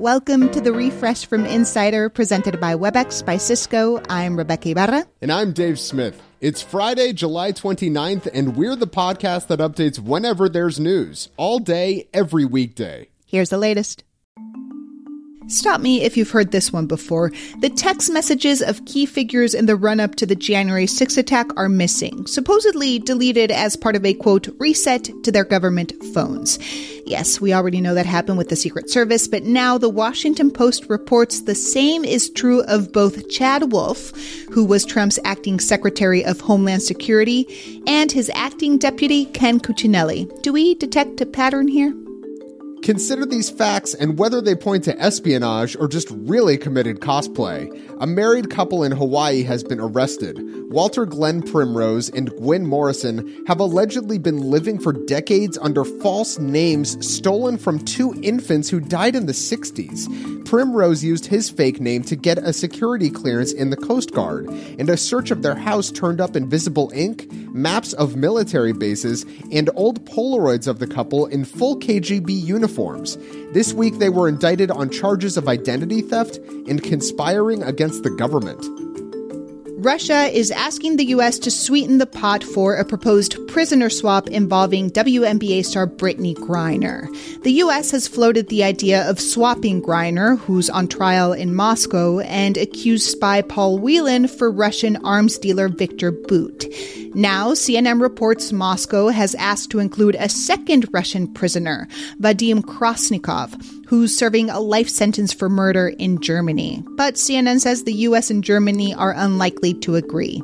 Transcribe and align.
Welcome 0.00 0.48
to 0.52 0.62
the 0.62 0.72
refresh 0.72 1.26
from 1.26 1.44
Insider 1.44 2.08
presented 2.08 2.58
by 2.58 2.74
WebEx 2.74 3.22
by 3.22 3.36
Cisco. 3.36 4.00
I'm 4.08 4.34
Rebeca 4.34 4.70
Ibarra. 4.70 5.06
And 5.20 5.30
I'm 5.30 5.52
Dave 5.52 5.78
Smith. 5.78 6.22
It's 6.40 6.62
Friday, 6.62 7.12
July 7.12 7.52
29th, 7.52 8.26
and 8.32 8.56
we're 8.56 8.76
the 8.76 8.86
podcast 8.86 9.48
that 9.48 9.58
updates 9.58 9.98
whenever 9.98 10.48
there's 10.48 10.80
news, 10.80 11.28
all 11.36 11.58
day, 11.58 12.08
every 12.14 12.46
weekday. 12.46 13.10
Here's 13.26 13.50
the 13.50 13.58
latest. 13.58 14.02
Stop 15.50 15.80
me 15.80 16.02
if 16.02 16.16
you've 16.16 16.30
heard 16.30 16.52
this 16.52 16.72
one 16.72 16.86
before. 16.86 17.32
The 17.58 17.70
text 17.70 18.12
messages 18.12 18.62
of 18.62 18.84
key 18.84 19.04
figures 19.04 19.52
in 19.52 19.66
the 19.66 19.74
run 19.74 19.98
up 19.98 20.14
to 20.16 20.26
the 20.26 20.36
January 20.36 20.86
6 20.86 21.16
attack 21.16 21.48
are 21.56 21.68
missing, 21.68 22.24
supposedly 22.26 23.00
deleted 23.00 23.50
as 23.50 23.74
part 23.74 23.96
of 23.96 24.04
a 24.04 24.14
quote, 24.14 24.46
reset 24.60 25.10
to 25.24 25.32
their 25.32 25.44
government 25.44 25.92
phones. 26.14 26.60
Yes, 27.04 27.40
we 27.40 27.52
already 27.52 27.80
know 27.80 27.94
that 27.94 28.06
happened 28.06 28.38
with 28.38 28.48
the 28.48 28.54
Secret 28.54 28.90
Service, 28.90 29.26
but 29.26 29.42
now 29.42 29.76
the 29.76 29.88
Washington 29.88 30.52
Post 30.52 30.88
reports 30.88 31.40
the 31.40 31.56
same 31.56 32.04
is 32.04 32.30
true 32.30 32.62
of 32.62 32.92
both 32.92 33.28
Chad 33.28 33.72
Wolf, 33.72 34.12
who 34.52 34.64
was 34.64 34.84
Trump's 34.84 35.18
acting 35.24 35.58
Secretary 35.58 36.24
of 36.24 36.40
Homeland 36.40 36.84
Security, 36.84 37.82
and 37.88 38.12
his 38.12 38.30
acting 38.36 38.78
deputy, 38.78 39.24
Ken 39.26 39.58
Cuccinelli. 39.58 40.42
Do 40.42 40.52
we 40.52 40.76
detect 40.76 41.20
a 41.20 41.26
pattern 41.26 41.66
here? 41.66 41.92
Consider 42.82 43.26
these 43.26 43.50
facts 43.50 43.92
and 43.92 44.18
whether 44.18 44.40
they 44.40 44.54
point 44.54 44.84
to 44.84 44.98
espionage 44.98 45.76
or 45.76 45.86
just 45.86 46.08
really 46.10 46.56
committed 46.56 47.00
cosplay. 47.00 47.68
A 48.00 48.06
married 48.06 48.48
couple 48.48 48.82
in 48.82 48.92
Hawaii 48.92 49.42
has 49.42 49.62
been 49.62 49.78
arrested. 49.78 50.40
Walter 50.70 51.04
Glenn 51.04 51.42
Primrose 51.42 52.08
and 52.08 52.30
Gwen 52.36 52.64
Morrison 52.66 53.44
have 53.46 53.60
allegedly 53.60 54.18
been 54.18 54.38
living 54.38 54.78
for 54.78 54.94
decades 54.94 55.58
under 55.58 55.84
false 55.84 56.38
names 56.38 56.96
stolen 57.06 57.58
from 57.58 57.84
two 57.84 58.18
infants 58.22 58.70
who 58.70 58.80
died 58.80 59.14
in 59.14 59.26
the 59.26 59.32
60s. 59.32 60.46
Primrose 60.46 61.04
used 61.04 61.26
his 61.26 61.50
fake 61.50 61.80
name 61.80 62.02
to 62.04 62.16
get 62.16 62.38
a 62.38 62.52
security 62.52 63.10
clearance 63.10 63.52
in 63.52 63.70
the 63.70 63.76
Coast 63.76 64.12
Guard, 64.12 64.48
and 64.48 64.88
a 64.88 64.96
search 64.96 65.30
of 65.30 65.42
their 65.42 65.54
house 65.54 65.90
turned 65.90 66.20
up 66.20 66.34
invisible 66.34 66.90
ink, 66.94 67.30
maps 67.52 67.92
of 67.92 68.16
military 68.16 68.72
bases, 68.72 69.26
and 69.52 69.68
old 69.74 70.06
Polaroids 70.06 70.66
of 70.66 70.78
the 70.78 70.86
couple 70.86 71.26
in 71.26 71.44
full 71.44 71.78
KGB 71.78 72.30
uniforms 72.30 72.69
uniforms. 72.70 73.18
This 73.52 73.72
week, 73.72 73.98
they 73.98 74.08
were 74.08 74.28
indicted 74.28 74.70
on 74.70 74.90
charges 74.90 75.36
of 75.36 75.48
identity 75.48 76.02
theft 76.02 76.36
and 76.68 76.82
conspiring 76.82 77.62
against 77.62 78.04
the 78.04 78.10
government. 78.10 78.64
Russia 79.80 80.24
is 80.26 80.50
asking 80.50 80.98
the 80.98 81.06
U.S. 81.06 81.38
to 81.38 81.50
sweeten 81.50 81.96
the 81.96 82.06
pot 82.06 82.44
for 82.44 82.74
a 82.74 82.84
proposed 82.84 83.34
prisoner 83.48 83.88
swap 83.88 84.28
involving 84.28 84.90
WNBA 84.90 85.64
star 85.64 85.86
Brittney 85.86 86.34
Griner. 86.34 87.08
The 87.42 87.52
U.S. 87.52 87.90
has 87.92 88.06
floated 88.06 88.48
the 88.48 88.62
idea 88.62 89.08
of 89.08 89.18
swapping 89.18 89.80
Griner, 89.80 90.38
who's 90.40 90.68
on 90.68 90.86
trial 90.86 91.32
in 91.32 91.54
Moscow, 91.54 92.18
and 92.20 92.58
accused 92.58 93.06
spy 93.06 93.40
Paul 93.40 93.78
Whelan 93.78 94.28
for 94.28 94.50
Russian 94.50 94.98
arms 94.98 95.38
dealer 95.38 95.68
Viktor 95.68 96.10
Bout. 96.12 96.66
Now, 97.14 97.52
CNN 97.52 98.02
reports 98.02 98.52
Moscow 98.52 99.08
has 99.08 99.34
asked 99.36 99.70
to 99.70 99.78
include 99.78 100.14
a 100.16 100.28
second 100.28 100.88
Russian 100.92 101.26
prisoner, 101.32 101.88
Vadim 102.20 102.60
Krasikov, 102.60 103.54
who's 103.90 104.16
serving 104.16 104.48
a 104.48 104.60
life 104.60 104.88
sentence 104.88 105.32
for 105.32 105.48
murder 105.48 105.88
in 105.88 106.20
Germany. 106.20 106.80
But 106.90 107.14
CNN 107.14 107.58
says 107.58 107.82
the 107.82 107.92
US 107.92 108.30
and 108.30 108.44
Germany 108.44 108.94
are 108.94 109.12
unlikely 109.16 109.74
to 109.80 109.96
agree. 109.96 110.40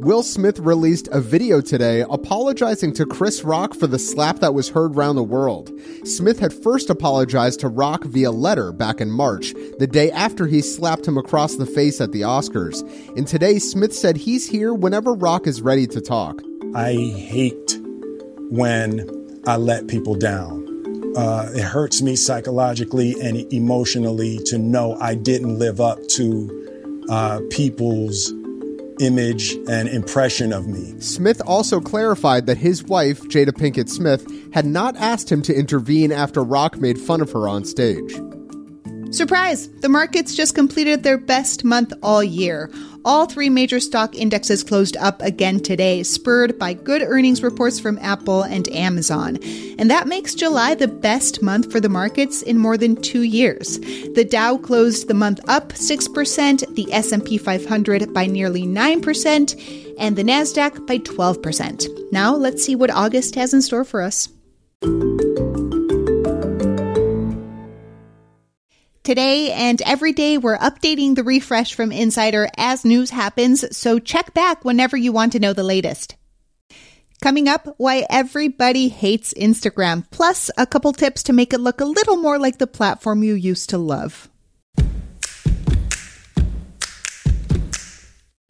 Will 0.00 0.24
Smith 0.24 0.58
released 0.58 1.06
a 1.12 1.20
video 1.20 1.60
today 1.60 2.04
apologizing 2.10 2.92
to 2.94 3.06
Chris 3.06 3.44
Rock 3.44 3.74
for 3.76 3.86
the 3.86 4.00
slap 4.00 4.40
that 4.40 4.52
was 4.52 4.68
heard 4.68 4.96
around 4.96 5.14
the 5.14 5.22
world. 5.22 5.70
Smith 6.02 6.40
had 6.40 6.52
first 6.52 6.90
apologized 6.90 7.60
to 7.60 7.68
Rock 7.68 8.02
via 8.02 8.32
letter 8.32 8.72
back 8.72 9.00
in 9.00 9.12
March, 9.12 9.52
the 9.78 9.86
day 9.86 10.10
after 10.10 10.48
he 10.48 10.60
slapped 10.60 11.06
him 11.06 11.16
across 11.16 11.54
the 11.54 11.66
face 11.66 12.00
at 12.00 12.10
the 12.10 12.22
Oscars. 12.22 12.82
And 13.16 13.28
today, 13.28 13.60
Smith 13.60 13.94
said 13.94 14.16
he's 14.16 14.48
here 14.48 14.74
whenever 14.74 15.14
Rock 15.14 15.46
is 15.46 15.62
ready 15.62 15.86
to 15.86 16.00
talk. 16.00 16.42
I 16.74 16.94
hate 16.94 17.78
when 18.50 19.08
I 19.46 19.54
let 19.54 19.86
people 19.86 20.16
down. 20.16 20.61
Uh, 21.16 21.50
it 21.54 21.62
hurts 21.62 22.00
me 22.00 22.16
psychologically 22.16 23.20
and 23.20 23.52
emotionally 23.52 24.38
to 24.46 24.58
know 24.58 24.96
I 25.00 25.14
didn't 25.14 25.58
live 25.58 25.80
up 25.80 25.98
to 26.08 27.06
uh, 27.10 27.40
people's 27.50 28.32
image 29.00 29.52
and 29.68 29.88
impression 29.88 30.52
of 30.52 30.66
me. 30.66 30.98
Smith 31.00 31.42
also 31.46 31.80
clarified 31.80 32.46
that 32.46 32.58
his 32.58 32.84
wife, 32.84 33.20
Jada 33.22 33.50
Pinkett 33.50 33.88
Smith, 33.88 34.26
had 34.54 34.64
not 34.64 34.96
asked 34.96 35.30
him 35.30 35.42
to 35.42 35.54
intervene 35.54 36.12
after 36.12 36.42
Rock 36.42 36.78
made 36.78 36.98
fun 36.98 37.20
of 37.20 37.32
her 37.32 37.48
on 37.48 37.64
stage. 37.64 38.14
Surprise! 39.12 39.68
The 39.68 39.90
markets 39.90 40.34
just 40.34 40.54
completed 40.54 41.02
their 41.02 41.18
best 41.18 41.64
month 41.64 41.92
all 42.02 42.24
year. 42.24 42.70
All 43.04 43.26
three 43.26 43.50
major 43.50 43.78
stock 43.78 44.14
indexes 44.14 44.64
closed 44.64 44.96
up 44.96 45.20
again 45.20 45.60
today, 45.60 46.02
spurred 46.02 46.58
by 46.58 46.72
good 46.72 47.02
earnings 47.02 47.42
reports 47.42 47.78
from 47.78 47.98
Apple 47.98 48.42
and 48.42 48.68
Amazon. 48.68 49.38
And 49.78 49.90
that 49.90 50.06
makes 50.06 50.34
July 50.34 50.74
the 50.74 50.88
best 50.88 51.42
month 51.42 51.70
for 51.70 51.78
the 51.78 51.90
markets 51.90 52.40
in 52.40 52.56
more 52.56 52.78
than 52.78 52.96
2 52.96 53.20
years. 53.20 53.78
The 54.14 54.26
Dow 54.28 54.56
closed 54.56 55.08
the 55.08 55.14
month 55.14 55.40
up 55.46 55.74
6%, 55.74 56.74
the 56.74 56.90
S&P 56.92 57.36
500 57.36 58.14
by 58.14 58.26
nearly 58.26 58.62
9%, 58.62 59.94
and 59.98 60.16
the 60.16 60.24
Nasdaq 60.24 60.86
by 60.86 60.98
12%. 60.98 62.12
Now, 62.12 62.34
let's 62.34 62.64
see 62.64 62.76
what 62.76 62.90
August 62.90 63.34
has 63.34 63.52
in 63.52 63.60
store 63.60 63.84
for 63.84 64.00
us. 64.00 64.30
Today 69.04 69.50
and 69.50 69.82
every 69.82 70.12
day, 70.12 70.38
we're 70.38 70.56
updating 70.58 71.16
the 71.16 71.24
refresh 71.24 71.74
from 71.74 71.90
Insider 71.90 72.46
as 72.56 72.84
news 72.84 73.10
happens, 73.10 73.76
so 73.76 73.98
check 73.98 74.32
back 74.32 74.64
whenever 74.64 74.96
you 74.96 75.10
want 75.10 75.32
to 75.32 75.40
know 75.40 75.52
the 75.52 75.64
latest. 75.64 76.14
Coming 77.20 77.48
up, 77.48 77.74
why 77.78 78.06
everybody 78.08 78.88
hates 78.88 79.34
Instagram, 79.34 80.08
plus 80.12 80.52
a 80.56 80.68
couple 80.68 80.92
tips 80.92 81.24
to 81.24 81.32
make 81.32 81.52
it 81.52 81.58
look 81.58 81.80
a 81.80 81.84
little 81.84 82.16
more 82.16 82.38
like 82.38 82.58
the 82.58 82.68
platform 82.68 83.24
you 83.24 83.34
used 83.34 83.70
to 83.70 83.78
love. 83.78 84.30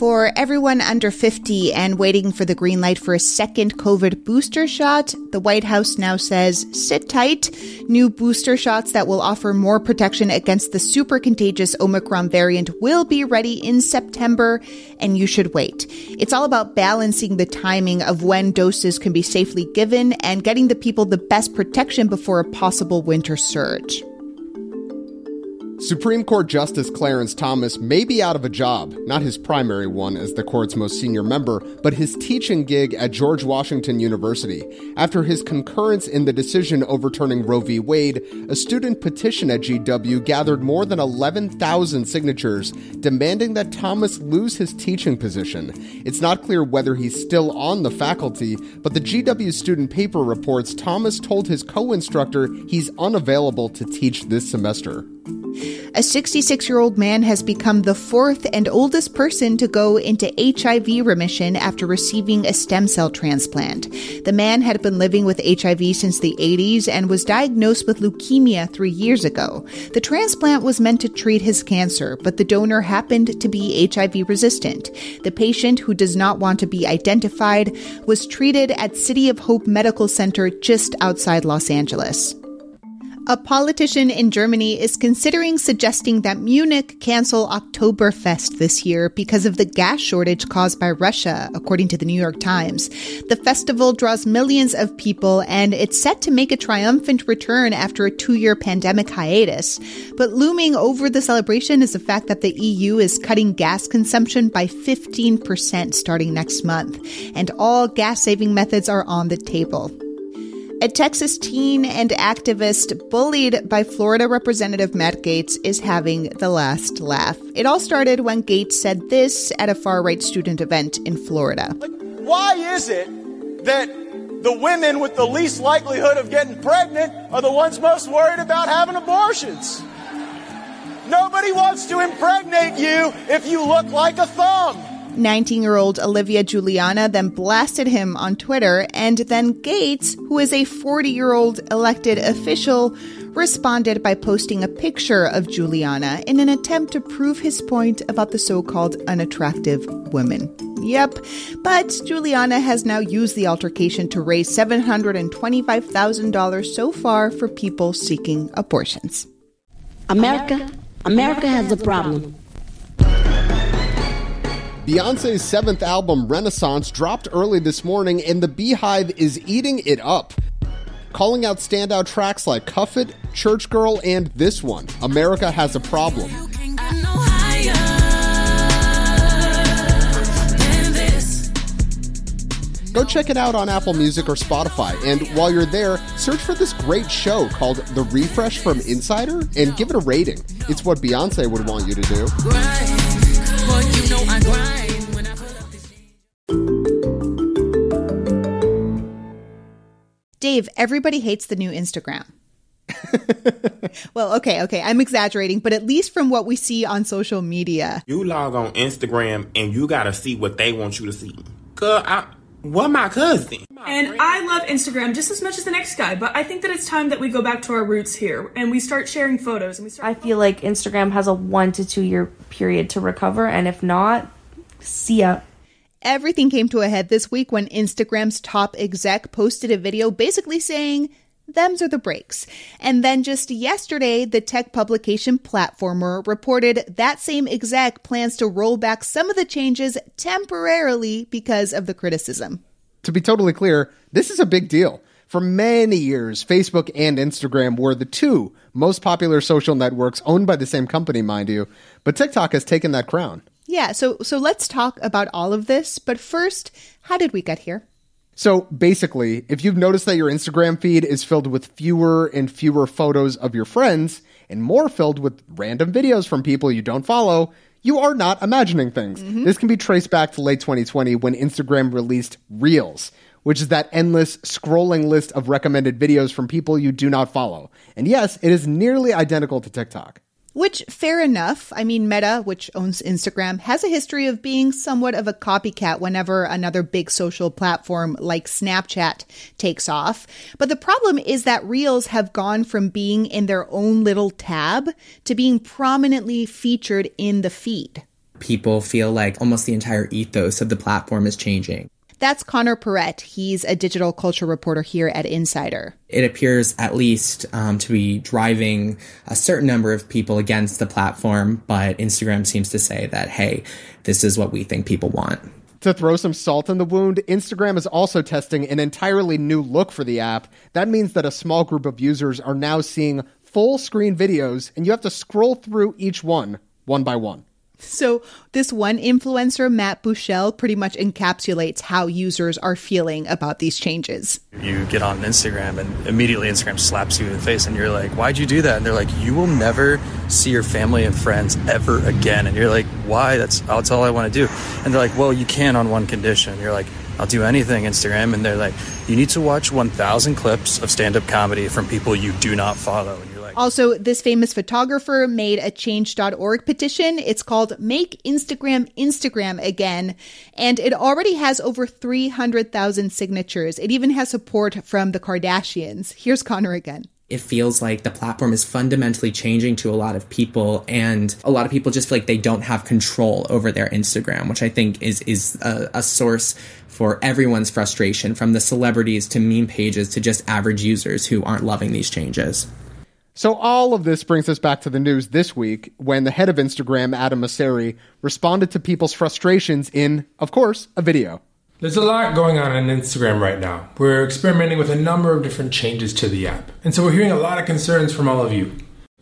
For 0.00 0.32
everyone 0.34 0.80
under 0.80 1.10
50 1.10 1.74
and 1.74 1.98
waiting 1.98 2.32
for 2.32 2.46
the 2.46 2.54
green 2.54 2.80
light 2.80 2.98
for 2.98 3.12
a 3.12 3.20
second 3.20 3.76
COVID 3.76 4.24
booster 4.24 4.66
shot, 4.66 5.14
the 5.30 5.40
White 5.40 5.62
House 5.62 5.98
now 5.98 6.16
says 6.16 6.64
sit 6.72 7.10
tight. 7.10 7.54
New 7.86 8.08
booster 8.08 8.56
shots 8.56 8.92
that 8.92 9.06
will 9.06 9.20
offer 9.20 9.52
more 9.52 9.78
protection 9.78 10.30
against 10.30 10.72
the 10.72 10.78
super 10.78 11.18
contagious 11.18 11.76
Omicron 11.80 12.30
variant 12.30 12.70
will 12.80 13.04
be 13.04 13.24
ready 13.24 13.62
in 13.62 13.82
September, 13.82 14.62
and 15.00 15.18
you 15.18 15.26
should 15.26 15.52
wait. 15.52 15.84
It's 15.90 16.32
all 16.32 16.46
about 16.46 16.74
balancing 16.74 17.36
the 17.36 17.44
timing 17.44 18.00
of 18.00 18.22
when 18.22 18.52
doses 18.52 18.98
can 18.98 19.12
be 19.12 19.20
safely 19.20 19.68
given 19.74 20.14
and 20.14 20.42
getting 20.42 20.68
the 20.68 20.74
people 20.74 21.04
the 21.04 21.18
best 21.18 21.54
protection 21.54 22.08
before 22.08 22.40
a 22.40 22.50
possible 22.52 23.02
winter 23.02 23.36
surge. 23.36 24.02
Supreme 25.80 26.24
Court 26.24 26.46
Justice 26.46 26.90
Clarence 26.90 27.32
Thomas 27.32 27.78
may 27.78 28.04
be 28.04 28.22
out 28.22 28.36
of 28.36 28.44
a 28.44 28.50
job, 28.50 28.94
not 29.06 29.22
his 29.22 29.38
primary 29.38 29.86
one 29.86 30.14
as 30.14 30.34
the 30.34 30.44
court's 30.44 30.76
most 30.76 31.00
senior 31.00 31.22
member, 31.22 31.60
but 31.82 31.94
his 31.94 32.16
teaching 32.16 32.64
gig 32.64 32.92
at 32.92 33.12
George 33.12 33.44
Washington 33.44 33.98
University. 33.98 34.62
After 34.98 35.22
his 35.22 35.42
concurrence 35.42 36.06
in 36.06 36.26
the 36.26 36.34
decision 36.34 36.84
overturning 36.84 37.46
Roe 37.46 37.60
v. 37.60 37.80
Wade, 37.80 38.22
a 38.50 38.56
student 38.56 39.00
petition 39.00 39.50
at 39.50 39.62
GW 39.62 40.22
gathered 40.22 40.62
more 40.62 40.84
than 40.84 41.00
11,000 41.00 42.04
signatures 42.04 42.72
demanding 43.00 43.54
that 43.54 43.72
Thomas 43.72 44.18
lose 44.18 44.58
his 44.58 44.74
teaching 44.74 45.16
position. 45.16 45.72
It's 46.04 46.20
not 46.20 46.42
clear 46.42 46.62
whether 46.62 46.94
he's 46.94 47.18
still 47.18 47.56
on 47.56 47.84
the 47.84 47.90
faculty, 47.90 48.56
but 48.82 48.92
the 48.92 49.00
GW 49.00 49.50
student 49.54 49.90
paper 49.90 50.22
reports 50.22 50.74
Thomas 50.74 51.18
told 51.18 51.48
his 51.48 51.62
co 51.62 51.94
instructor 51.94 52.52
he's 52.68 52.90
unavailable 52.98 53.70
to 53.70 53.86
teach 53.86 54.24
this 54.24 54.50
semester. 54.50 55.06
A 55.94 56.02
66 56.02 56.68
year 56.68 56.78
old 56.78 56.96
man 56.96 57.22
has 57.22 57.42
become 57.42 57.82
the 57.82 57.94
fourth 57.94 58.46
and 58.52 58.68
oldest 58.68 59.14
person 59.14 59.56
to 59.58 59.68
go 59.68 59.96
into 59.96 60.32
HIV 60.38 61.04
remission 61.04 61.56
after 61.56 61.86
receiving 61.86 62.46
a 62.46 62.52
stem 62.52 62.88
cell 62.88 63.10
transplant. 63.10 63.90
The 64.24 64.32
man 64.32 64.62
had 64.62 64.80
been 64.82 64.98
living 64.98 65.24
with 65.24 65.40
HIV 65.44 65.96
since 65.96 66.20
the 66.20 66.36
80s 66.38 66.88
and 66.88 67.10
was 67.10 67.24
diagnosed 67.24 67.86
with 67.86 68.00
leukemia 68.00 68.72
three 68.72 68.90
years 68.90 69.24
ago. 69.24 69.66
The 69.92 70.00
transplant 70.00 70.62
was 70.62 70.80
meant 70.80 71.00
to 71.02 71.08
treat 71.08 71.42
his 71.42 71.62
cancer, 71.62 72.16
but 72.22 72.36
the 72.36 72.44
donor 72.44 72.80
happened 72.80 73.40
to 73.40 73.48
be 73.48 73.88
HIV 73.92 74.28
resistant. 74.28 74.90
The 75.24 75.32
patient, 75.32 75.80
who 75.80 75.94
does 75.94 76.16
not 76.16 76.38
want 76.38 76.60
to 76.60 76.66
be 76.66 76.86
identified, 76.86 77.76
was 78.06 78.26
treated 78.26 78.70
at 78.72 78.96
City 78.96 79.28
of 79.28 79.40
Hope 79.40 79.66
Medical 79.66 80.08
Center 80.08 80.50
just 80.50 80.94
outside 81.00 81.44
Los 81.44 81.68
Angeles. 81.70 82.34
A 83.26 83.36
politician 83.36 84.10
in 84.10 84.30
Germany 84.30 84.80
is 84.80 84.96
considering 84.96 85.58
suggesting 85.58 86.22
that 86.22 86.38
Munich 86.38 87.00
cancel 87.00 87.46
Oktoberfest 87.48 88.58
this 88.58 88.86
year 88.86 89.10
because 89.10 89.44
of 89.44 89.56
the 89.56 89.66
gas 89.66 90.00
shortage 90.00 90.48
caused 90.48 90.80
by 90.80 90.90
Russia, 90.90 91.50
according 91.54 91.88
to 91.88 91.98
the 91.98 92.06
New 92.06 92.20
York 92.20 92.40
Times. 92.40 92.88
The 93.28 93.40
festival 93.44 93.92
draws 93.92 94.26
millions 94.26 94.74
of 94.74 94.96
people 94.96 95.42
and 95.42 95.74
it's 95.74 96.00
set 96.00 96.22
to 96.22 96.30
make 96.30 96.50
a 96.50 96.56
triumphant 96.56 97.28
return 97.28 97.72
after 97.72 98.06
a 98.06 98.10
two 98.10 98.34
year 98.34 98.56
pandemic 98.56 99.10
hiatus. 99.10 99.78
But 100.16 100.30
looming 100.30 100.74
over 100.74 101.10
the 101.10 101.22
celebration 101.22 101.82
is 101.82 101.92
the 101.92 101.98
fact 101.98 102.26
that 102.28 102.40
the 102.40 102.58
EU 102.58 102.98
is 102.98 103.18
cutting 103.18 103.52
gas 103.52 103.86
consumption 103.86 104.48
by 104.48 104.66
15% 104.66 105.94
starting 105.94 106.32
next 106.32 106.64
month, 106.64 106.98
and 107.36 107.50
all 107.58 107.86
gas 107.86 108.22
saving 108.22 108.54
methods 108.54 108.88
are 108.88 109.04
on 109.06 109.28
the 109.28 109.36
table. 109.36 109.90
A 110.82 110.88
Texas 110.88 111.36
teen 111.36 111.84
and 111.84 112.08
activist 112.08 113.10
bullied 113.10 113.68
by 113.68 113.84
Florida 113.84 114.26
Representative 114.26 114.94
Matt 114.94 115.22
Gaetz 115.22 115.58
is 115.62 115.78
having 115.78 116.30
the 116.38 116.48
last 116.48 117.00
laugh. 117.00 117.36
It 117.54 117.66
all 117.66 117.78
started 117.78 118.20
when 118.20 118.42
Gaetz 118.42 118.72
said 118.72 119.10
this 119.10 119.52
at 119.58 119.68
a 119.68 119.74
far 119.74 120.02
right 120.02 120.22
student 120.22 120.62
event 120.62 120.96
in 121.04 121.18
Florida. 121.18 121.74
Why 122.20 122.54
is 122.54 122.88
it 122.88 123.06
that 123.66 123.88
the 124.42 124.56
women 124.58 125.00
with 125.00 125.16
the 125.16 125.26
least 125.26 125.60
likelihood 125.60 126.16
of 126.16 126.30
getting 126.30 126.58
pregnant 126.62 127.12
are 127.30 127.42
the 127.42 127.52
ones 127.52 127.78
most 127.78 128.10
worried 128.10 128.38
about 128.38 128.68
having 128.68 128.96
abortions? 128.96 129.82
Nobody 131.08 131.52
wants 131.52 131.84
to 131.88 132.00
impregnate 132.00 132.78
you 132.78 133.12
if 133.28 133.46
you 133.46 133.62
look 133.66 133.88
like 133.88 134.16
a 134.16 134.26
thumb. 134.26 134.89
19 135.16 135.62
year 135.62 135.76
old 135.76 135.98
Olivia 135.98 136.42
Juliana 136.42 137.08
then 137.08 137.28
blasted 137.28 137.86
him 137.86 138.16
on 138.16 138.36
Twitter, 138.36 138.86
and 138.94 139.18
then 139.18 139.54
Gaetz, 139.54 140.16
who 140.28 140.38
is 140.38 140.52
a 140.52 140.64
40 140.64 141.10
year 141.10 141.32
old 141.32 141.60
elected 141.70 142.18
official, 142.18 142.96
responded 143.34 144.02
by 144.02 144.14
posting 144.14 144.64
a 144.64 144.68
picture 144.68 145.26
of 145.26 145.48
Juliana 145.48 146.22
in 146.26 146.40
an 146.40 146.48
attempt 146.48 146.92
to 146.92 147.00
prove 147.00 147.38
his 147.38 147.62
point 147.62 148.02
about 148.08 148.32
the 148.32 148.38
so 148.38 148.62
called 148.62 148.96
unattractive 149.08 149.86
woman. 150.12 150.52
Yep, 150.82 151.18
but 151.62 152.00
Juliana 152.06 152.58
has 152.58 152.86
now 152.86 152.98
used 152.98 153.36
the 153.36 153.46
altercation 153.46 154.08
to 154.10 154.20
raise 154.20 154.48
$725,000 154.48 156.64
so 156.64 156.90
far 156.90 157.30
for 157.30 157.46
people 157.48 157.92
seeking 157.92 158.50
abortions. 158.54 159.28
America, 160.08 160.68
America 161.04 161.46
has 161.46 161.70
a 161.70 161.76
problem. 161.76 162.34
Beyonce's 164.86 165.42
seventh 165.42 165.82
album, 165.82 166.26
Renaissance, 166.26 166.90
dropped 166.90 167.28
early 167.32 167.58
this 167.60 167.84
morning, 167.84 168.22
and 168.24 168.42
the 168.42 168.48
BeyHive 168.48 169.16
is 169.18 169.38
eating 169.46 169.80
it 169.84 170.00
up. 170.00 170.32
Calling 171.12 171.44
out 171.44 171.58
standout 171.58 172.06
tracks 172.06 172.46
like 172.46 172.64
Cuff 172.64 172.96
It, 172.96 173.14
Church 173.34 173.68
Girl, 173.68 174.00
and 174.02 174.28
this 174.28 174.62
one, 174.62 174.86
America 175.02 175.50
Has 175.50 175.76
a 175.76 175.80
Problem. 175.80 176.30
Go 182.92 183.04
check 183.04 183.30
it 183.30 183.36
out 183.36 183.54
on 183.54 183.68
Apple 183.68 183.94
Music 183.94 184.28
or 184.28 184.34
Spotify. 184.34 184.96
And 185.04 185.28
while 185.36 185.52
you're 185.52 185.66
there, 185.66 185.98
search 186.16 186.40
for 186.40 186.54
this 186.54 186.72
great 186.72 187.08
show 187.10 187.48
called 187.50 187.76
The 187.76 188.02
Refresh 188.04 188.58
from 188.58 188.80
Insider 188.80 189.42
and 189.56 189.76
give 189.76 189.90
it 189.90 189.94
a 189.94 190.00
rating. 190.00 190.38
It's 190.68 190.84
what 190.84 190.98
Beyonce 190.98 191.48
would 191.48 191.68
want 191.68 191.86
you 191.86 191.94
to 191.94 192.02
do. 192.02 192.99
Dave, 200.40 200.70
everybody 200.76 201.20
hates 201.20 201.46
the 201.46 201.56
new 201.56 201.70
Instagram. 201.70 202.24
well, 204.14 204.34
okay, 204.34 204.62
okay, 204.62 204.82
I'm 204.82 205.00
exaggerating, 205.00 205.60
but 205.60 205.74
at 205.74 205.84
least 205.84 206.12
from 206.14 206.30
what 206.30 206.46
we 206.46 206.56
see 206.56 206.84
on 206.84 207.04
social 207.04 207.42
media. 207.42 208.02
You 208.06 208.24
log 208.24 208.54
on 208.54 208.72
Instagram 208.72 209.48
and 209.54 209.72
you 209.72 209.86
gotta 209.86 210.14
see 210.14 210.34
what 210.34 210.56
they 210.56 210.72
want 210.72 210.98
you 210.98 211.06
to 211.06 211.12
see. 211.12 211.36
Cause 211.74 212.02
I, 212.06 212.26
what 212.62 212.88
my 212.88 213.10
cousin. 213.10 213.64
And 213.86 214.16
I 214.18 214.44
love 214.46 214.62
Instagram 214.62 215.14
just 215.14 215.30
as 215.30 215.42
much 215.42 215.58
as 215.58 215.64
the 215.64 215.70
next 215.70 215.96
guy, 215.96 216.14
but 216.14 216.34
I 216.34 216.42
think 216.42 216.62
that 216.62 216.70
it's 216.70 216.86
time 216.86 217.10
that 217.10 217.20
we 217.20 217.28
go 217.28 217.42
back 217.42 217.60
to 217.62 217.74
our 217.74 217.84
roots 217.84 218.14
here 218.14 218.50
and 218.56 218.70
we 218.70 218.80
start 218.80 219.08
sharing 219.08 219.38
photos 219.38 219.78
and 219.78 219.84
we 219.84 219.90
start 219.90 220.08
I 220.08 220.14
feel 220.14 220.38
like 220.38 220.62
Instagram 220.62 221.12
has 221.12 221.26
a 221.26 221.34
1 221.34 221.72
to 221.72 221.84
2 221.86 222.00
year 222.02 222.26
period 222.48 222.88
to 222.90 223.00
recover 223.00 223.46
and 223.46 223.68
if 223.68 223.82
not, 223.82 224.30
see 224.80 225.20
ya. 225.20 225.40
Everything 226.02 226.48
came 226.48 226.66
to 226.70 226.80
a 226.80 226.88
head 226.88 227.10
this 227.10 227.30
week 227.30 227.52
when 227.52 227.68
Instagram's 227.68 228.40
top 228.40 228.74
exec 228.78 229.32
posted 229.32 229.70
a 229.70 229.76
video 229.76 230.10
basically 230.10 230.58
saying, 230.58 231.10
Them's 231.46 231.82
are 231.82 231.88
the 231.88 231.98
breaks. 231.98 232.46
And 232.78 233.04
then 233.04 233.22
just 233.22 233.50
yesterday, 233.50 234.24
the 234.24 234.40
tech 234.40 234.72
publication 234.72 235.38
Platformer 235.38 236.26
reported 236.26 236.84
that 236.96 237.20
same 237.20 237.46
exec 237.46 238.02
plans 238.02 238.38
to 238.38 238.46
roll 238.46 238.78
back 238.78 239.04
some 239.04 239.28
of 239.28 239.36
the 239.36 239.44
changes 239.44 239.98
temporarily 240.16 241.26
because 241.30 241.74
of 241.74 241.84
the 241.84 241.92
criticism. 241.92 242.64
To 243.02 243.12
be 243.12 243.20
totally 243.20 243.52
clear, 243.52 243.92
this 244.10 244.30
is 244.30 244.40
a 244.40 244.46
big 244.46 244.70
deal. 244.70 245.02
For 245.26 245.40
many 245.40 245.96
years, 245.96 246.42
Facebook 246.42 246.90
and 246.94 247.18
Instagram 247.18 247.78
were 247.78 247.94
the 247.94 248.06
two 248.06 248.54
most 248.72 249.02
popular 249.02 249.42
social 249.42 249.74
networks 249.74 250.22
owned 250.24 250.46
by 250.46 250.56
the 250.56 250.66
same 250.66 250.86
company, 250.86 251.20
mind 251.20 251.50
you, 251.50 251.68
but 252.04 252.16
TikTok 252.16 252.52
has 252.52 252.64
taken 252.64 252.92
that 252.92 253.06
crown. 253.06 253.42
Yeah, 253.70 253.92
so 253.92 254.16
so 254.20 254.38
let's 254.38 254.66
talk 254.66 254.98
about 255.00 255.28
all 255.32 255.52
of 255.52 255.66
this, 255.66 256.00
but 256.00 256.18
first, 256.18 256.76
how 257.02 257.16
did 257.16 257.32
we 257.32 257.40
get 257.40 257.60
here? 257.60 257.86
So 258.34 258.62
basically, 258.62 259.44
if 259.48 259.62
you've 259.62 259.76
noticed 259.76 260.06
that 260.06 260.16
your 260.16 260.30
Instagram 260.30 260.80
feed 260.80 261.04
is 261.04 261.22
filled 261.22 261.46
with 261.46 261.66
fewer 261.66 262.26
and 262.34 262.50
fewer 262.50 262.88
photos 262.88 263.36
of 263.36 263.54
your 263.54 263.64
friends 263.64 264.22
and 264.48 264.60
more 264.60 264.88
filled 264.88 265.20
with 265.20 265.42
random 265.50 265.92
videos 265.92 266.26
from 266.26 266.42
people 266.42 266.72
you 266.72 266.82
don't 266.82 267.06
follow, 267.06 267.52
you 267.82 268.00
are 268.00 268.14
not 268.14 268.42
imagining 268.42 268.90
things. 268.90 269.22
Mm-hmm. 269.22 269.44
This 269.44 269.56
can 269.56 269.68
be 269.68 269.76
traced 269.76 270.10
back 270.10 270.32
to 270.32 270.42
late 270.42 270.60
2020 270.60 271.14
when 271.14 271.34
Instagram 271.34 271.94
released 271.94 272.38
Reels, 272.48 273.12
which 273.44 273.60
is 273.60 273.68
that 273.68 273.88
endless 273.92 274.38
scrolling 274.38 275.04
list 275.04 275.30
of 275.32 275.48
recommended 275.48 275.96
videos 275.96 276.32
from 276.32 276.48
people 276.48 276.76
you 276.76 276.90
do 276.90 277.08
not 277.08 277.32
follow. 277.32 277.70
And 277.94 278.08
yes, 278.08 278.36
it 278.42 278.50
is 278.50 278.66
nearly 278.66 279.12
identical 279.12 279.60
to 279.60 279.70
TikTok. 279.70 280.22
Which, 280.60 280.84
fair 280.90 281.22
enough. 281.22 281.72
I 281.74 281.84
mean, 281.84 282.06
Meta, 282.06 282.42
which 282.44 282.70
owns 282.74 283.00
Instagram, 283.00 283.60
has 283.60 283.82
a 283.82 283.88
history 283.88 284.26
of 284.26 284.42
being 284.42 284.72
somewhat 284.72 285.14
of 285.14 285.26
a 285.26 285.32
copycat 285.32 286.00
whenever 286.00 286.44
another 286.44 286.82
big 286.82 287.10
social 287.10 287.50
platform 287.50 288.14
like 288.20 288.46
Snapchat 288.46 289.24
takes 289.56 289.88
off. 289.88 290.26
But 290.58 290.68
the 290.68 290.76
problem 290.76 291.16
is 291.16 291.44
that 291.44 291.64
Reels 291.64 292.08
have 292.08 292.34
gone 292.34 292.64
from 292.64 292.90
being 292.90 293.24
in 293.24 293.46
their 293.46 293.72
own 293.72 294.04
little 294.04 294.28
tab 294.28 294.90
to 295.24 295.34
being 295.34 295.60
prominently 295.60 296.44
featured 296.44 297.08
in 297.16 297.40
the 297.40 297.48
feed. 297.48 298.02
People 298.38 298.82
feel 298.82 299.10
like 299.10 299.40
almost 299.40 299.64
the 299.64 299.72
entire 299.72 300.08
ethos 300.10 300.60
of 300.60 300.68
the 300.68 300.76
platform 300.76 301.26
is 301.26 301.36
changing. 301.36 301.88
That's 302.20 302.42
Connor 302.42 302.76
Perrett. 302.76 303.22
He's 303.22 303.64
a 303.64 303.74
digital 303.74 304.12
culture 304.12 304.44
reporter 304.44 304.82
here 304.82 305.08
at 305.08 305.24
Insider. 305.24 305.94
It 306.08 306.22
appears 306.22 306.74
at 306.78 306.94
least 306.94 307.46
um, 307.54 307.78
to 307.78 307.92
be 307.92 308.18
driving 308.18 308.98
a 309.26 309.34
certain 309.34 309.66
number 309.66 309.94
of 309.94 310.06
people 310.06 310.36
against 310.36 310.78
the 310.78 310.86
platform, 310.86 311.62
but 311.66 311.96
Instagram 311.96 312.46
seems 312.46 312.68
to 312.70 312.78
say 312.78 313.06
that, 313.06 313.30
hey, 313.30 313.64
this 314.04 314.22
is 314.22 314.36
what 314.36 314.52
we 314.52 314.64
think 314.64 314.84
people 314.84 315.08
want. 315.08 315.40
To 315.80 315.94
throw 315.94 316.16
some 316.16 316.34
salt 316.34 316.68
in 316.68 316.76
the 316.76 316.84
wound, 316.84 317.22
Instagram 317.26 317.78
is 317.78 317.86
also 317.86 318.20
testing 318.20 318.68
an 318.68 318.78
entirely 318.78 319.38
new 319.38 319.62
look 319.62 319.90
for 319.90 320.04
the 320.04 320.20
app. 320.20 320.46
That 320.74 320.88
means 320.88 321.14
that 321.14 321.24
a 321.24 321.30
small 321.30 321.64
group 321.64 321.86
of 321.86 322.00
users 322.00 322.38
are 322.38 322.54
now 322.54 322.82
seeing 322.82 323.22
full 323.42 323.78
screen 323.78 324.14
videos, 324.14 324.72
and 324.76 324.84
you 324.84 324.92
have 324.92 325.00
to 325.00 325.10
scroll 325.10 325.54
through 325.54 325.94
each 325.96 326.22
one, 326.22 326.58
one 326.84 327.02
by 327.02 327.16
one. 327.16 327.46
So, 327.80 328.22
this 328.52 328.72
one 328.72 328.98
influencer, 328.98 329.72
Matt 329.72 330.02
Buechele, 330.02 330.56
pretty 330.56 330.76
much 330.76 330.94
encapsulates 330.96 331.80
how 331.80 332.06
users 332.06 332.58
are 332.58 332.76
feeling 332.76 333.26
about 333.26 333.58
these 333.58 333.78
changes. 333.78 334.40
You 334.60 334.84
get 334.86 335.02
on 335.02 335.20
Instagram 335.20 335.78
and 335.78 336.06
immediately 336.06 336.48
Instagram 336.48 336.78
slaps 336.78 337.18
you 337.18 337.26
in 337.26 337.32
the 337.32 337.38
face, 337.38 337.66
and 337.66 337.76
you're 337.76 337.90
like, 337.90 338.10
Why'd 338.12 338.38
you 338.38 338.46
do 338.46 338.62
that? 338.62 338.76
And 338.76 338.86
they're 338.86 338.92
like, 338.92 339.08
You 339.18 339.34
will 339.34 339.46
never 339.46 340.00
see 340.28 340.50
your 340.50 340.62
family 340.62 341.04
and 341.04 341.14
friends 341.14 341.56
ever 341.68 342.04
again. 342.06 342.46
And 342.46 342.56
you're 342.56 342.70
like, 342.70 342.86
Why? 343.06 343.36
That's, 343.36 343.60
that's 343.60 343.90
all 343.90 344.02
I 344.02 344.10
want 344.10 344.32
to 344.32 344.46
do. 344.46 344.52
And 344.84 344.92
they're 344.92 345.00
like, 345.00 345.16
Well, 345.16 345.32
you 345.32 345.46
can 345.46 345.76
on 345.76 345.90
one 345.90 346.06
condition. 346.06 346.52
And 346.52 346.62
you're 346.62 346.72
like, 346.72 346.86
I'll 347.18 347.26
do 347.26 347.42
anything, 347.42 347.84
Instagram. 347.84 348.34
And 348.34 348.44
they're 348.44 348.56
like, 348.56 348.74
You 349.06 349.16
need 349.16 349.30
to 349.30 349.40
watch 349.40 349.72
1,000 349.72 350.34
clips 350.34 350.82
of 350.82 350.90
stand 350.90 351.16
up 351.16 351.26
comedy 351.26 351.68
from 351.68 351.86
people 351.86 352.14
you 352.16 352.32
do 352.34 352.56
not 352.56 352.76
follow. 352.76 353.20
And 353.20 353.30
you're 353.30 353.39
like, 353.50 353.56
like. 353.56 353.62
Also, 353.62 353.98
this 353.98 354.22
famous 354.22 354.52
photographer 354.52 355.26
made 355.28 355.58
a 355.58 355.70
change.org 355.70 356.66
petition. 356.66 357.18
It's 357.18 357.42
called 357.42 357.78
Make 357.78 358.20
Instagram 358.24 358.92
Instagram 358.96 359.64
Again, 359.64 360.14
and 360.54 360.78
it 360.78 360.92
already 360.92 361.34
has 361.34 361.60
over 361.60 361.86
300,000 361.86 363.12
signatures. 363.12 363.78
It 363.78 363.90
even 363.90 364.10
has 364.10 364.28
support 364.28 364.84
from 364.84 365.12
the 365.12 365.20
Kardashians. 365.20 366.14
Here's 366.14 366.42
Connor 366.42 366.72
again 366.72 367.04
it 367.30 367.40
feels 367.40 367.80
like 367.80 368.02
the 368.02 368.10
platform 368.10 368.52
is 368.52 368.64
fundamentally 368.64 369.30
changing 369.30 369.76
to 369.76 369.90
a 369.90 369.94
lot 369.94 370.16
of 370.16 370.28
people 370.28 370.84
and 370.88 371.34
a 371.44 371.50
lot 371.50 371.64
of 371.64 371.70
people 371.70 371.92
just 371.92 372.08
feel 372.08 372.18
like 372.18 372.26
they 372.26 372.36
don't 372.36 372.62
have 372.62 372.84
control 372.84 373.46
over 373.48 373.70
their 373.70 373.88
Instagram, 373.88 374.48
which 374.48 374.62
I 374.62 374.68
think 374.68 375.00
is 375.00 375.22
is 375.22 375.56
a, 375.62 375.88
a, 375.94 376.02
source 376.02 376.56
for 376.88 377.20
everyone's 377.22 377.70
frustration 377.70 378.34
from 378.34 378.52
the 378.52 378.60
celebrities 378.60 379.28
to 379.28 379.40
meme 379.40 379.68
pages 379.68 380.08
to 380.10 380.20
just 380.20 380.46
average 380.48 380.82
users 380.82 381.24
who 381.24 381.42
aren't 381.44 381.62
loving 381.62 381.92
these 381.92 382.10
changes. 382.10 382.66
So 383.34 383.54
all 383.54 383.94
of 383.94 384.04
this 384.04 384.24
brings 384.24 384.48
us 384.48 384.58
back 384.58 384.80
to 384.82 384.90
the 384.90 385.00
news 385.00 385.28
this 385.28 385.54
week 385.56 385.92
when 385.98 386.24
the 386.24 386.30
head 386.30 386.48
of 386.48 386.56
Instagram, 386.56 387.16
Adam 387.16 387.40
Mosseri, 387.40 387.96
responded 388.22 388.70
to 388.72 388.80
people's 388.80 389.12
frustrations 389.12 389.88
in, 389.90 390.26
of 390.38 390.50
course, 390.50 390.88
a 390.96 391.02
video. 391.02 391.40
There's 391.80 391.96
a 391.96 392.02
lot 392.02 392.34
going 392.34 392.58
on 392.58 392.72
on 392.72 392.88
Instagram 392.88 393.40
right 393.40 393.58
now. 393.58 393.88
We're 393.96 394.24
experimenting 394.24 394.76
with 394.76 394.90
a 394.90 394.96
number 394.96 395.34
of 395.34 395.42
different 395.42 395.72
changes 395.72 396.12
to 396.14 396.28
the 396.28 396.46
app, 396.46 396.70
and 396.84 396.94
so 396.94 397.02
we're 397.02 397.12
hearing 397.12 397.30
a 397.30 397.38
lot 397.38 397.58
of 397.58 397.64
concerns 397.64 398.12
from 398.12 398.28
all 398.28 398.44
of 398.44 398.52
you. 398.52 398.76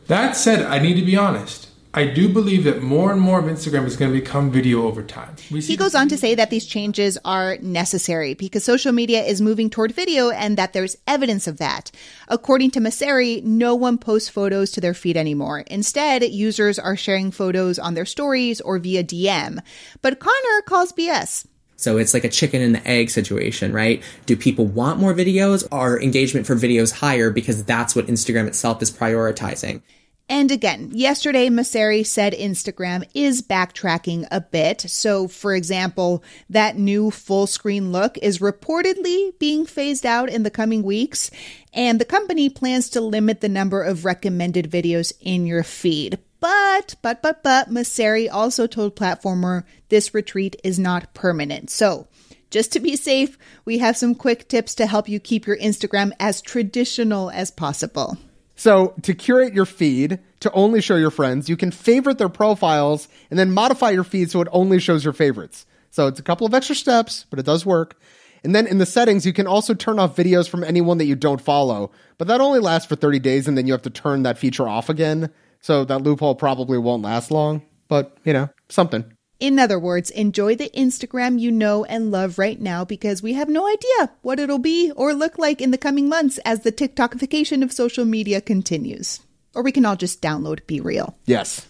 That 0.08 0.34
said, 0.36 0.62
I 0.62 0.80
need 0.80 0.94
to 0.94 1.04
be 1.04 1.16
honest. 1.16 1.67
I 1.98 2.06
do 2.06 2.28
believe 2.28 2.62
that 2.62 2.80
more 2.80 3.10
and 3.10 3.20
more 3.20 3.40
of 3.40 3.46
Instagram 3.46 3.84
is 3.84 3.96
going 3.96 4.12
to 4.12 4.20
become 4.20 4.52
video 4.52 4.84
over 4.84 5.02
time. 5.02 5.34
he 5.48 5.76
goes 5.76 5.96
on 5.96 6.08
to 6.10 6.16
say 6.16 6.36
that 6.36 6.48
these 6.48 6.64
changes 6.64 7.18
are 7.24 7.56
necessary 7.60 8.34
because 8.34 8.62
social 8.62 8.92
media 8.92 9.24
is 9.24 9.40
moving 9.40 9.68
toward 9.68 9.90
video 9.90 10.30
and 10.30 10.56
that 10.56 10.74
there's 10.74 10.94
evidence 11.08 11.48
of 11.48 11.58
that. 11.58 11.90
According 12.28 12.70
to 12.70 12.80
Mosseri, 12.80 13.42
no 13.42 13.74
one 13.74 13.98
posts 13.98 14.28
photos 14.28 14.70
to 14.70 14.80
their 14.80 14.94
feed 14.94 15.16
anymore. 15.16 15.64
Instead, 15.66 16.22
users 16.22 16.78
are 16.78 16.96
sharing 16.96 17.32
photos 17.32 17.80
on 17.80 17.94
their 17.94 18.06
stories 18.06 18.60
or 18.60 18.78
via 18.78 19.02
DM. 19.02 19.58
But 20.00 20.20
Connor 20.20 20.62
calls 20.66 20.92
BS. 20.92 21.48
So 21.74 21.98
it's 21.98 22.14
like 22.14 22.22
a 22.22 22.28
chicken 22.28 22.62
and 22.62 22.76
the 22.76 22.88
egg 22.88 23.10
situation, 23.10 23.72
right? 23.72 24.04
Do 24.26 24.36
people 24.36 24.66
want 24.66 25.00
more 25.00 25.14
videos? 25.14 25.66
Are 25.72 26.00
engagement 26.00 26.46
for 26.46 26.54
videos 26.54 26.92
higher 26.92 27.32
because 27.32 27.64
that's 27.64 27.96
what 27.96 28.06
Instagram 28.06 28.46
itself 28.46 28.82
is 28.82 28.90
prioritizing? 28.92 29.82
And 30.30 30.50
again, 30.50 30.90
yesterday, 30.92 31.48
Mosseri 31.48 32.06
said 32.06 32.34
Instagram 32.34 33.08
is 33.14 33.40
backtracking 33.40 34.28
a 34.30 34.42
bit. 34.42 34.82
So, 34.82 35.26
for 35.26 35.54
example, 35.54 36.22
that 36.50 36.76
new 36.76 37.10
full 37.10 37.46
screen 37.46 37.92
look 37.92 38.18
is 38.18 38.38
reportedly 38.38 39.38
being 39.38 39.64
phased 39.64 40.04
out 40.04 40.28
in 40.28 40.42
the 40.42 40.50
coming 40.50 40.82
weeks. 40.82 41.30
And 41.72 41.98
the 41.98 42.04
company 42.04 42.50
plans 42.50 42.90
to 42.90 43.00
limit 43.00 43.40
the 43.40 43.48
number 43.48 43.82
of 43.82 44.04
recommended 44.04 44.70
videos 44.70 45.14
in 45.20 45.46
your 45.46 45.62
feed. 45.62 46.18
But, 46.40 46.94
but, 47.00 47.22
but, 47.22 47.42
but, 47.42 47.70
Mosseri 47.70 48.28
also 48.30 48.66
told 48.66 48.96
Platformer 48.96 49.64
this 49.88 50.12
retreat 50.12 50.56
is 50.62 50.78
not 50.78 51.14
permanent. 51.14 51.70
So, 51.70 52.06
just 52.50 52.70
to 52.72 52.80
be 52.80 52.96
safe, 52.96 53.38
we 53.64 53.78
have 53.78 53.96
some 53.96 54.14
quick 54.14 54.48
tips 54.48 54.74
to 54.76 54.86
help 54.86 55.08
you 55.08 55.20
keep 55.20 55.46
your 55.46 55.56
Instagram 55.56 56.12
as 56.20 56.40
traditional 56.40 57.30
as 57.30 57.50
possible. 57.50 58.18
So, 58.58 58.94
to 59.02 59.14
curate 59.14 59.54
your 59.54 59.66
feed 59.66 60.18
to 60.40 60.50
only 60.50 60.80
show 60.80 60.96
your 60.96 61.12
friends, 61.12 61.48
you 61.48 61.56
can 61.56 61.70
favorite 61.70 62.18
their 62.18 62.28
profiles 62.28 63.06
and 63.30 63.38
then 63.38 63.52
modify 63.52 63.90
your 63.90 64.02
feed 64.02 64.32
so 64.32 64.40
it 64.40 64.48
only 64.50 64.80
shows 64.80 65.04
your 65.04 65.12
favorites. 65.12 65.64
So, 65.92 66.08
it's 66.08 66.18
a 66.18 66.24
couple 66.24 66.44
of 66.44 66.52
extra 66.52 66.74
steps, 66.74 67.24
but 67.30 67.38
it 67.38 67.46
does 67.46 67.64
work. 67.64 68.00
And 68.42 68.56
then 68.56 68.66
in 68.66 68.78
the 68.78 68.86
settings, 68.86 69.24
you 69.24 69.32
can 69.32 69.46
also 69.46 69.74
turn 69.74 70.00
off 70.00 70.16
videos 70.16 70.48
from 70.48 70.64
anyone 70.64 70.98
that 70.98 71.04
you 71.04 71.14
don't 71.14 71.40
follow. 71.40 71.92
But 72.18 72.26
that 72.26 72.40
only 72.40 72.58
lasts 72.58 72.88
for 72.88 72.96
30 72.96 73.20
days, 73.20 73.46
and 73.46 73.56
then 73.56 73.68
you 73.68 73.72
have 73.72 73.82
to 73.82 73.90
turn 73.90 74.24
that 74.24 74.38
feature 74.38 74.68
off 74.68 74.88
again. 74.88 75.30
So 75.60 75.84
that 75.84 76.02
loophole 76.02 76.34
probably 76.34 76.78
won't 76.78 77.02
last 77.04 77.30
long, 77.30 77.62
but 77.86 78.18
you 78.24 78.32
know, 78.32 78.48
something. 78.68 79.04
In 79.40 79.58
other 79.60 79.78
words, 79.78 80.10
enjoy 80.10 80.56
the 80.56 80.70
Instagram 80.70 81.38
you 81.38 81.52
know 81.52 81.84
and 81.84 82.10
love 82.10 82.38
right 82.38 82.60
now 82.60 82.84
because 82.84 83.22
we 83.22 83.34
have 83.34 83.48
no 83.48 83.68
idea 83.68 84.10
what 84.22 84.40
it'll 84.40 84.58
be 84.58 84.90
or 84.96 85.14
look 85.14 85.38
like 85.38 85.60
in 85.60 85.70
the 85.70 85.78
coming 85.78 86.08
months 86.08 86.38
as 86.38 86.62
the 86.62 86.72
TikTokification 86.72 87.62
of 87.62 87.72
social 87.72 88.04
media 88.04 88.40
continues. 88.40 89.20
Or 89.54 89.62
we 89.62 89.70
can 89.70 89.84
all 89.86 89.94
just 89.94 90.20
download 90.20 90.66
Be 90.66 90.80
Real. 90.80 91.16
Yes. 91.24 91.68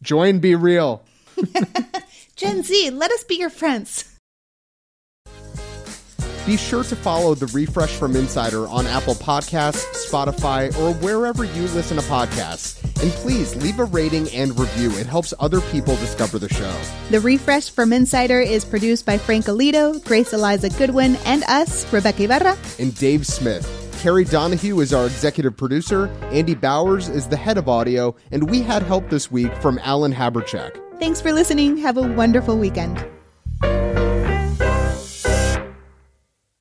Join 0.00 0.38
Be 0.38 0.54
Real. 0.54 1.02
Gen 2.36 2.62
Z, 2.62 2.90
let 2.90 3.10
us 3.10 3.24
be 3.24 3.34
your 3.34 3.50
friends. 3.50 4.17
Be 6.48 6.56
sure 6.56 6.82
to 6.82 6.96
follow 6.96 7.34
the 7.34 7.44
Refresh 7.48 7.96
from 7.96 8.16
Insider 8.16 8.66
on 8.68 8.86
Apple 8.86 9.12
Podcasts, 9.12 9.84
Spotify, 10.10 10.74
or 10.78 10.94
wherever 10.94 11.44
you 11.44 11.62
listen 11.74 11.98
to 11.98 12.02
podcasts. 12.04 12.82
And 13.02 13.12
please 13.12 13.54
leave 13.56 13.78
a 13.78 13.84
rating 13.84 14.30
and 14.30 14.58
review. 14.58 14.90
It 14.92 15.04
helps 15.04 15.34
other 15.40 15.60
people 15.60 15.94
discover 15.96 16.38
the 16.38 16.48
show. 16.48 16.74
The 17.10 17.20
Refresh 17.20 17.68
from 17.68 17.92
Insider 17.92 18.40
is 18.40 18.64
produced 18.64 19.04
by 19.04 19.18
Frank 19.18 19.44
Alito, 19.44 20.02
Grace 20.06 20.32
Eliza 20.32 20.70
Goodwin, 20.70 21.16
and 21.26 21.44
us, 21.44 21.84
Rebeca 21.92 22.20
Ibarra, 22.20 22.56
and 22.78 22.94
Dave 22.94 23.26
Smith. 23.26 23.68
Carrie 24.00 24.24
Donahue 24.24 24.80
is 24.80 24.94
our 24.94 25.04
executive 25.04 25.54
producer, 25.54 26.06
Andy 26.32 26.54
Bowers 26.54 27.10
is 27.10 27.28
the 27.28 27.36
head 27.36 27.58
of 27.58 27.68
audio, 27.68 28.16
and 28.30 28.48
we 28.48 28.62
had 28.62 28.82
help 28.82 29.10
this 29.10 29.30
week 29.30 29.54
from 29.56 29.78
Alan 29.80 30.14
Habercheck. 30.14 30.80
Thanks 30.98 31.20
for 31.20 31.30
listening. 31.30 31.76
Have 31.76 31.98
a 31.98 32.02
wonderful 32.14 32.56
weekend. 32.56 33.06